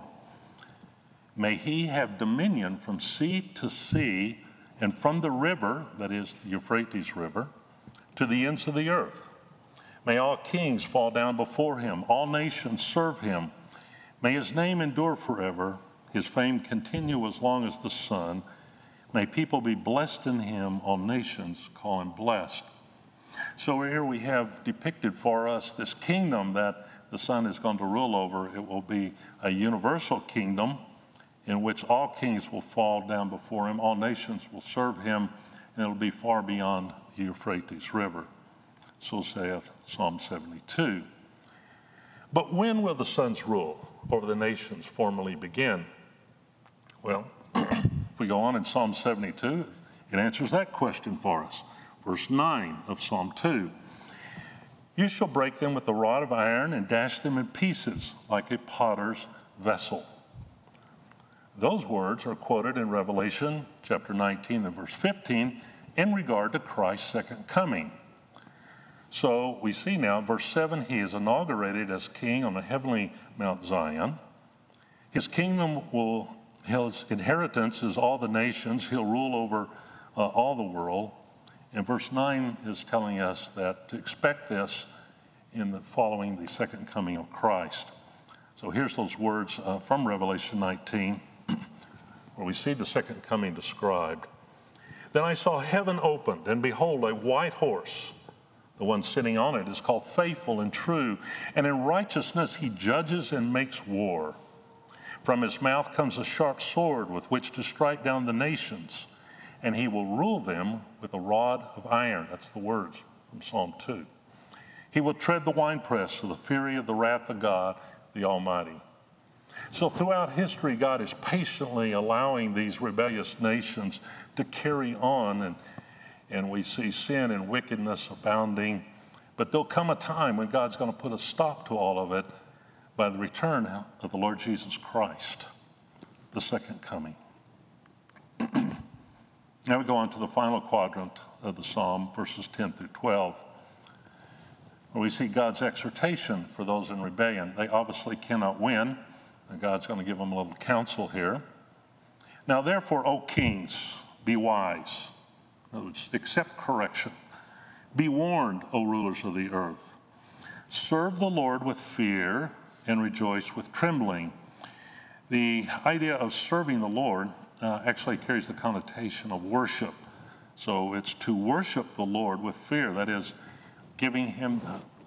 [1.36, 4.40] May he have dominion from sea to sea
[4.80, 7.48] and from the river, that is the Euphrates River,
[8.16, 9.28] to the ends of the earth.
[10.06, 13.52] May all kings fall down before him, all nations serve him.
[14.22, 15.80] May his name endure forever,
[16.18, 18.42] his fame continue as long as the sun.
[19.14, 22.64] May people be blessed in him, all nations call him blessed.
[23.56, 27.86] So here we have depicted for us this kingdom that the Son is going to
[27.86, 28.54] rule over.
[28.56, 30.80] It will be a universal kingdom
[31.46, 35.30] in which all kings will fall down before him, all nations will serve him,
[35.76, 38.26] and it'll be far beyond the Euphrates River.
[39.00, 41.04] So saith Psalm 72.
[42.34, 45.86] But when will the Son's rule over the nations formally begin?
[47.04, 49.66] Well, if we go on in Psalm 72,
[50.12, 51.64] it answers that question for us.
[52.06, 53.70] Verse 9 of Psalm 2
[54.96, 58.52] You shall break them with a rod of iron and dash them in pieces like
[58.52, 59.28] a potter's
[59.60, 60.06] vessel.
[61.58, 65.62] Those words are quoted in Revelation chapter 19 and verse 15
[65.96, 67.92] in regard to Christ's second coming.
[69.10, 73.66] So we see now, verse 7, he is inaugurated as king on the heavenly Mount
[73.66, 74.20] Zion.
[75.12, 76.37] His kingdom will,
[76.68, 78.90] his inheritance is all the nations.
[78.90, 79.68] He'll rule over
[80.18, 81.12] uh, all the world.
[81.74, 84.86] And verse 9 is telling us that to expect this
[85.54, 87.92] in the following the second coming of Christ.
[88.56, 91.22] So here's those words uh, from Revelation 19
[92.36, 94.28] where we see the second coming described.
[95.14, 98.12] Then I saw heaven opened, and behold, a white horse.
[98.78, 101.18] The one sitting on it is called faithful and true,
[101.56, 104.36] and in righteousness he judges and makes war.
[105.24, 109.08] From his mouth comes a sharp sword with which to strike down the nations,
[109.64, 112.28] and he will rule them with a rod of iron.
[112.30, 114.06] That's the words from Psalm 2.
[114.92, 117.76] He will tread the winepress of the fury of the wrath of God,
[118.14, 118.82] the Almighty.
[119.72, 124.02] So, throughout history, God is patiently allowing these rebellious nations
[124.36, 125.56] to carry on, and,
[126.30, 128.86] and we see sin and wickedness abounding.
[129.36, 132.12] But there'll come a time when God's going to put a stop to all of
[132.12, 132.26] it
[132.98, 133.68] by the return
[134.02, 135.46] of the Lord Jesus Christ,
[136.32, 137.16] the second coming.
[139.68, 143.40] now we go on to the final quadrant of the psalm, verses 10 through 12,
[144.92, 147.54] where we see God's exhortation for those in rebellion.
[147.56, 148.98] They obviously cannot win.
[149.50, 151.42] And God's going to give them a little counsel here.
[152.48, 153.96] Now, therefore, O kings,
[154.26, 155.10] be wise.
[155.72, 157.12] In other words, accept correction.
[157.96, 159.94] Be warned, O rulers of the earth.
[160.68, 162.52] Serve the Lord with fear
[162.88, 164.32] and rejoice with trembling.
[165.30, 167.30] The idea of serving the Lord
[167.62, 169.94] uh, actually carries the connotation of worship.
[170.56, 172.94] So it's to worship the Lord with fear.
[172.94, 173.34] That is,
[173.98, 174.62] giving him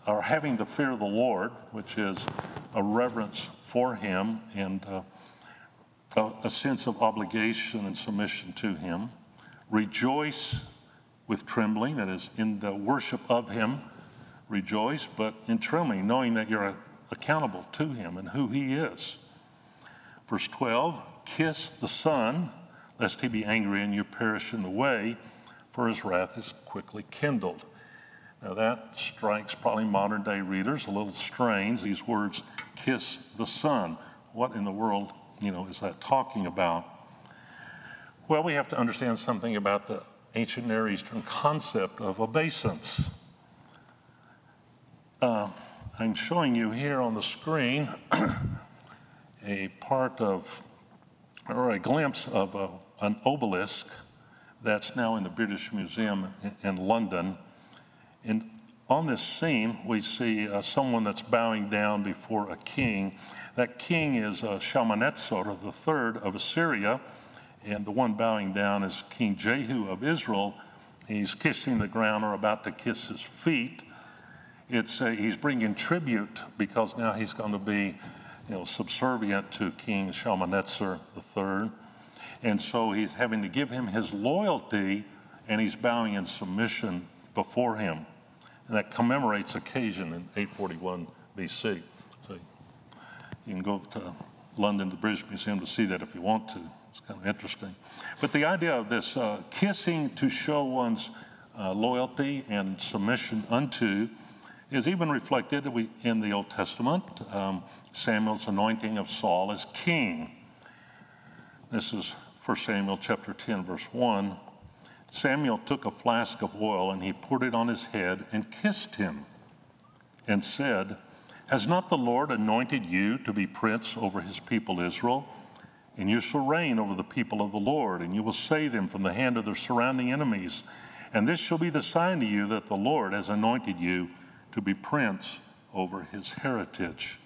[0.06, 2.26] or having the fear of the Lord, which is
[2.74, 5.02] a reverence for him and uh,
[6.16, 9.10] a, a sense of obligation and submission to him.
[9.70, 10.62] Rejoice
[11.28, 13.80] with trembling, that is, in the worship of him,
[14.48, 16.74] rejoice, but in trembling, knowing that you're
[17.10, 19.16] accountable to him and who he is.
[20.28, 22.50] Verse 12 Kiss the Son,
[22.98, 25.16] lest he be angry and you perish in the way,
[25.72, 27.64] for his wrath is quickly kindled.
[28.42, 31.82] Now that strikes probably modern day readers a little strange.
[31.82, 32.42] These words,
[32.76, 33.98] kiss the Son.
[34.32, 36.84] What in the world, you know, is that talking about?
[38.28, 40.02] Well, we have to understand something about the
[40.34, 43.02] ancient Near Eastern concept of obeisance.
[45.20, 45.50] Uh,
[46.00, 47.86] I'm showing you here on the screen
[49.46, 50.62] a part of,
[51.46, 52.70] or a glimpse of a,
[53.04, 53.86] an obelisk
[54.62, 56.32] that's now in the British Museum
[56.64, 57.36] in, London.
[58.24, 58.48] And
[58.88, 63.18] on this scene, we see uh, someone that's bowing down before a king.
[63.56, 66.98] That king is uh, Shalmaneser III of Assyria,
[67.62, 70.54] and the one bowing down is King Jehu of Israel.
[71.06, 73.82] He's kissing the ground or about to kiss his feet.
[74.72, 77.98] It's, uh, he's bringing tribute because now he's going to be
[78.48, 81.00] you know, subservient to King Shalmaneser
[81.36, 81.70] III.
[82.44, 85.04] And so he's having to give him his loyalty
[85.48, 88.06] and he's bowing in submission before him.
[88.68, 91.82] And that commemorates occasion in 841 BC.
[92.28, 92.34] So
[93.46, 94.14] you can go to
[94.56, 96.60] London, the British Museum, to see that if you want to.
[96.90, 97.74] It's kind of interesting.
[98.20, 101.10] But the idea of this uh, kissing to show one's
[101.58, 104.08] uh, loyalty and submission unto
[104.70, 105.66] is even reflected
[106.02, 107.02] in the Old Testament.
[107.32, 107.62] Um,
[107.92, 110.30] Samuel's anointing of Saul as king.
[111.72, 112.14] This is
[112.44, 114.36] 1 Samuel chapter 10, verse 1.
[115.10, 118.94] Samuel took a flask of oil and he poured it on his head and kissed
[118.94, 119.26] him
[120.28, 120.96] and said,
[121.48, 125.26] Has not the Lord anointed you to be prince over his people Israel?
[125.96, 128.86] And you shall reign over the people of the Lord, and you will save them
[128.86, 130.62] from the hand of their surrounding enemies.
[131.12, 134.08] And this shall be the sign to you that the Lord has anointed you
[134.52, 135.38] to be prince
[135.74, 137.18] over his heritage.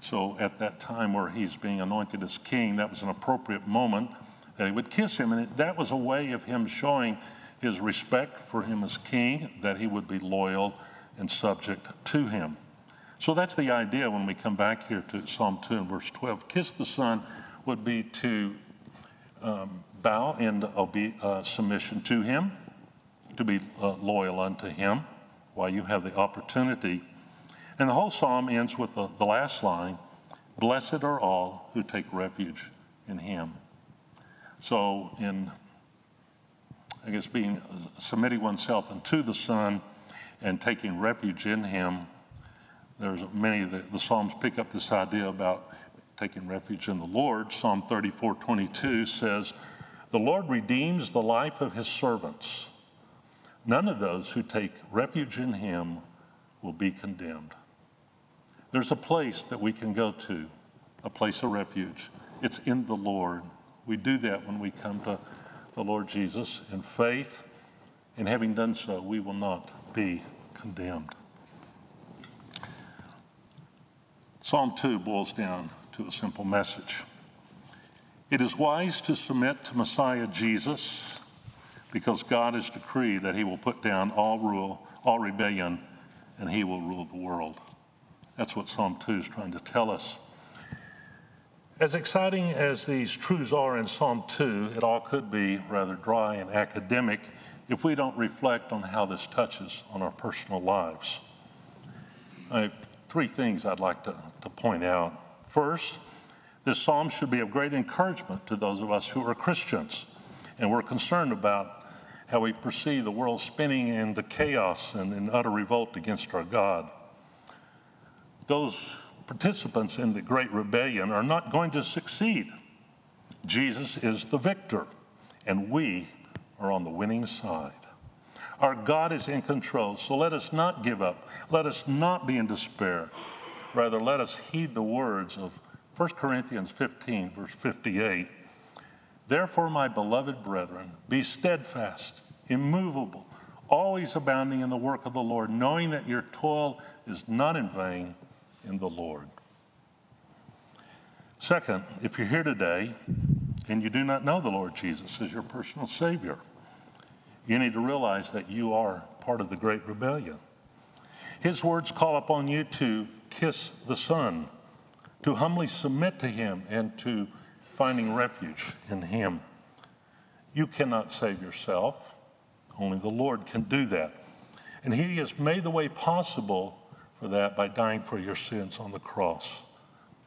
[0.00, 4.10] So at that time where he's being anointed as king, that was an appropriate moment
[4.56, 5.32] that he would kiss him.
[5.32, 7.18] And that was a way of him showing
[7.60, 10.74] his respect for him as king, that he would be loyal
[11.18, 12.56] and subject to him.
[13.18, 16.48] So that's the idea when we come back here to Psalm 2 and verse 12.
[16.48, 17.22] Kiss the Son
[17.64, 18.54] would be to
[19.42, 22.52] um, bow in obe- uh, submission to him,
[23.38, 25.02] to be uh, loyal unto him
[25.56, 27.02] while you have the opportunity.
[27.78, 29.98] And the whole psalm ends with the, the last line
[30.58, 32.70] Blessed are all who take refuge
[33.08, 33.52] in him.
[34.58, 35.50] So, in
[37.06, 37.62] I guess being
[37.98, 39.80] submitting oneself unto the Son
[40.42, 42.08] and taking refuge in Him,
[42.98, 45.72] there's many the, the Psalms pick up this idea about
[46.16, 47.52] taking refuge in the Lord.
[47.52, 49.52] Psalm 34 22 says,
[50.10, 52.66] The Lord redeems the life of His servants.
[53.66, 55.98] None of those who take refuge in Him
[56.62, 57.52] will be condemned.
[58.70, 60.46] There's a place that we can go to,
[61.02, 62.10] a place of refuge.
[62.42, 63.42] It's in the Lord.
[63.84, 65.18] We do that when we come to
[65.74, 67.42] the Lord Jesus in faith,
[68.16, 70.22] and having done so, we will not be
[70.54, 71.14] condemned.
[74.42, 77.02] Psalm 2 boils down to a simple message.
[78.30, 81.20] It is wise to submit to Messiah Jesus
[81.92, 85.80] because God has decreed that he will put down all rule, all rebellion,
[86.38, 87.60] and he will rule the world.
[88.36, 90.18] That's what Psalm 2 is trying to tell us.
[91.78, 96.36] As exciting as these truths are in Psalm 2, it all could be rather dry
[96.36, 97.20] and academic
[97.68, 101.20] if we don't reflect on how this touches on our personal lives.
[102.50, 102.70] I
[103.08, 105.12] three things I'd like to, to point out.
[105.48, 105.98] First,
[106.64, 110.06] this psalm should be of great encouragement to those of us who are Christians,
[110.58, 111.84] and we're concerned about
[112.28, 116.90] how we perceive the world spinning into chaos and in utter revolt against our God.
[118.46, 118.96] Those
[119.26, 122.48] participants in the Great Rebellion are not going to succeed.
[123.44, 124.86] Jesus is the victor,
[125.46, 126.08] and we
[126.58, 127.72] are on the winning side.
[128.60, 131.28] Our God is in control, so let us not give up.
[131.50, 133.10] Let us not be in despair.
[133.74, 135.52] Rather, let us heed the words of
[135.96, 138.28] 1 Corinthians 15, verse 58.
[139.28, 143.26] Therefore, my beloved brethren, be steadfast, immovable,
[143.68, 147.68] always abounding in the work of the Lord, knowing that your toil is not in
[147.70, 148.14] vain
[148.68, 149.28] in the Lord.
[151.38, 152.94] Second, if you're here today
[153.68, 156.38] and you do not know the Lord Jesus as your personal Savior,
[157.46, 160.38] you need to realize that you are part of the great rebellion.
[161.40, 164.48] His words call upon you to kiss the Son,
[165.22, 167.26] to humbly submit to Him, and to
[167.76, 169.40] finding refuge in Him.
[170.54, 172.14] You cannot save yourself,
[172.80, 174.14] only the Lord can do that.
[174.82, 176.78] And He has made the way possible
[177.20, 179.62] for that by dying for your sins on the cross.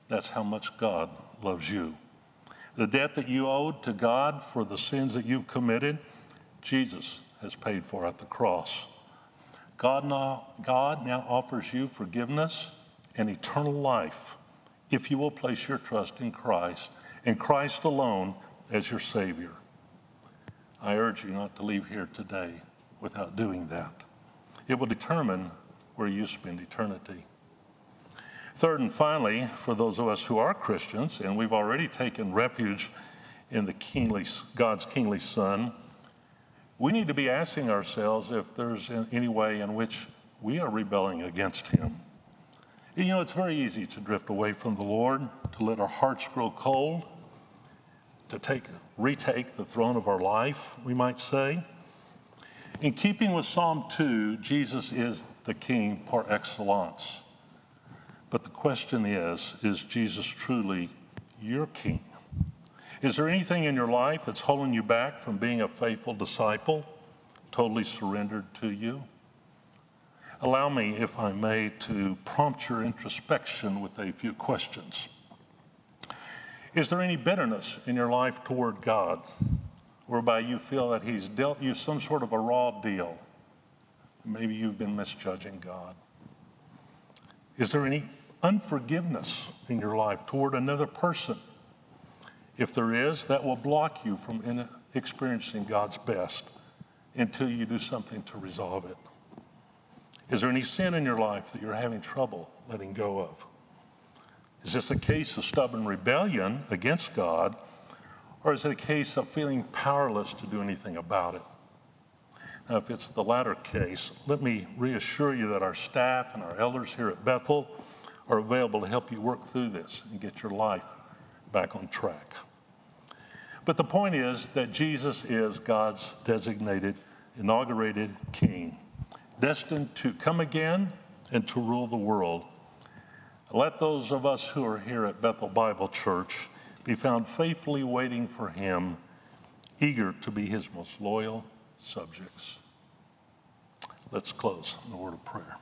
[0.09, 1.09] That's how much God
[1.43, 1.95] loves you.
[2.75, 5.97] The debt that you owed to God for the sins that you've committed,
[6.61, 8.85] Jesus has paid for at the cross.
[9.77, 12.71] God now, God now offers you forgiveness
[13.15, 14.35] and eternal life
[14.91, 16.89] if you will place your trust in Christ
[17.25, 18.35] and Christ alone
[18.71, 19.51] as your Savior.
[20.81, 22.53] I urge you not to leave here today
[23.01, 24.03] without doing that.
[24.67, 25.51] It will determine
[25.95, 27.25] where you spend eternity.
[28.55, 32.89] Third and finally, for those of us who are Christians and we've already taken refuge
[33.51, 34.25] in the kingly,
[34.55, 35.73] God's kingly Son,
[36.77, 40.07] we need to be asking ourselves if there's any way in which
[40.41, 41.99] we are rebelling against Him.
[42.95, 45.21] You know, it's very easy to drift away from the Lord,
[45.57, 47.03] to let our hearts grow cold,
[48.29, 48.63] to take,
[48.97, 51.63] retake the throne of our life, we might say.
[52.81, 57.23] In keeping with Psalm 2, Jesus is the King par excellence.
[58.29, 60.89] But the question is is Jesus truly
[61.41, 62.01] your King?
[63.01, 66.85] Is there anything in your life that's holding you back from being a faithful disciple,
[67.51, 69.03] totally surrendered to you?
[70.41, 75.09] Allow me, if I may, to prompt your introspection with a few questions.
[76.73, 79.21] Is there any bitterness in your life toward God
[80.07, 83.17] whereby you feel that He's dealt you some sort of a raw deal?
[84.23, 85.95] Maybe you've been misjudging God.
[87.57, 88.09] Is there any
[88.41, 91.35] unforgiveness in your life toward another person?
[92.55, 96.49] If there is, that will block you from experiencing God's best
[97.15, 98.95] until you do something to resolve it.
[100.29, 103.45] Is there any sin in your life that you're having trouble letting go of?
[104.63, 107.55] Is this a case of stubborn rebellion against God,
[108.43, 111.41] or is it a case of feeling powerless to do anything about it?
[112.69, 116.55] Now, if it's the latter case, let me reassure you that our staff and our
[116.57, 117.67] elders here at Bethel
[118.27, 120.85] are available to help you work through this and get your life
[121.51, 122.35] back on track.
[123.65, 126.95] But the point is that Jesus is God's designated,
[127.37, 128.77] inaugurated king,
[129.39, 130.91] destined to come again
[131.31, 132.45] and to rule the world
[133.51, 136.49] let those of us who are here at Bethel Bible Church
[136.83, 138.97] be found faithfully waiting for him,
[139.79, 141.43] eager to be his most loyal
[141.79, 142.59] subjects.
[144.11, 145.55] Let's close in a word of prayer.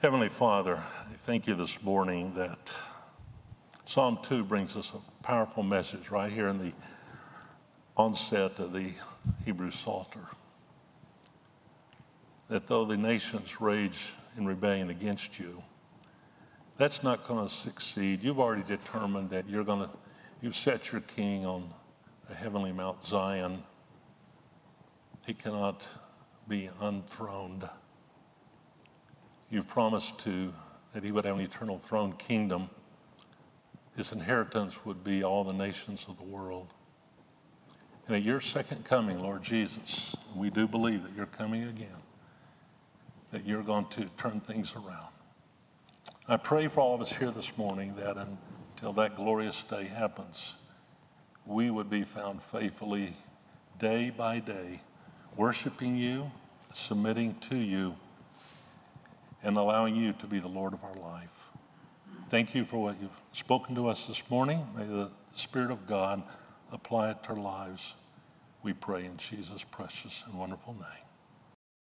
[0.00, 2.72] Heavenly Father, I thank you this morning that
[3.84, 6.72] Psalm 2 brings us a powerful message right here in the
[7.96, 8.90] onset of the
[9.44, 10.26] Hebrew Psalter
[12.48, 15.62] that though the nations rage in rebellion against you,
[16.76, 18.22] that's not going to succeed.
[18.22, 19.90] You've already determined that you're going to,
[20.40, 21.70] you've set your king on
[22.28, 23.62] the heavenly Mount Zion.
[25.26, 25.88] He cannot
[26.48, 27.68] be unthroned.
[29.50, 30.52] You've promised to
[30.92, 32.68] that he would have an eternal throne kingdom.
[33.96, 36.73] His inheritance would be all the nations of the world.
[38.06, 41.88] And at your second coming, Lord Jesus, we do believe that you're coming again
[43.34, 45.12] that you're going to turn things around.
[46.28, 50.54] I pray for all of us here this morning that until that glorious day happens,
[51.44, 53.12] we would be found faithfully
[53.80, 54.80] day by day,
[55.36, 56.30] worshiping you,
[56.72, 57.96] submitting to you,
[59.42, 61.48] and allowing you to be the Lord of our life.
[62.28, 64.64] Thank you for what you've spoken to us this morning.
[64.76, 66.22] May the Spirit of God
[66.74, 67.94] apply it to our lives.
[68.62, 71.03] We pray in Jesus' precious and wonderful name.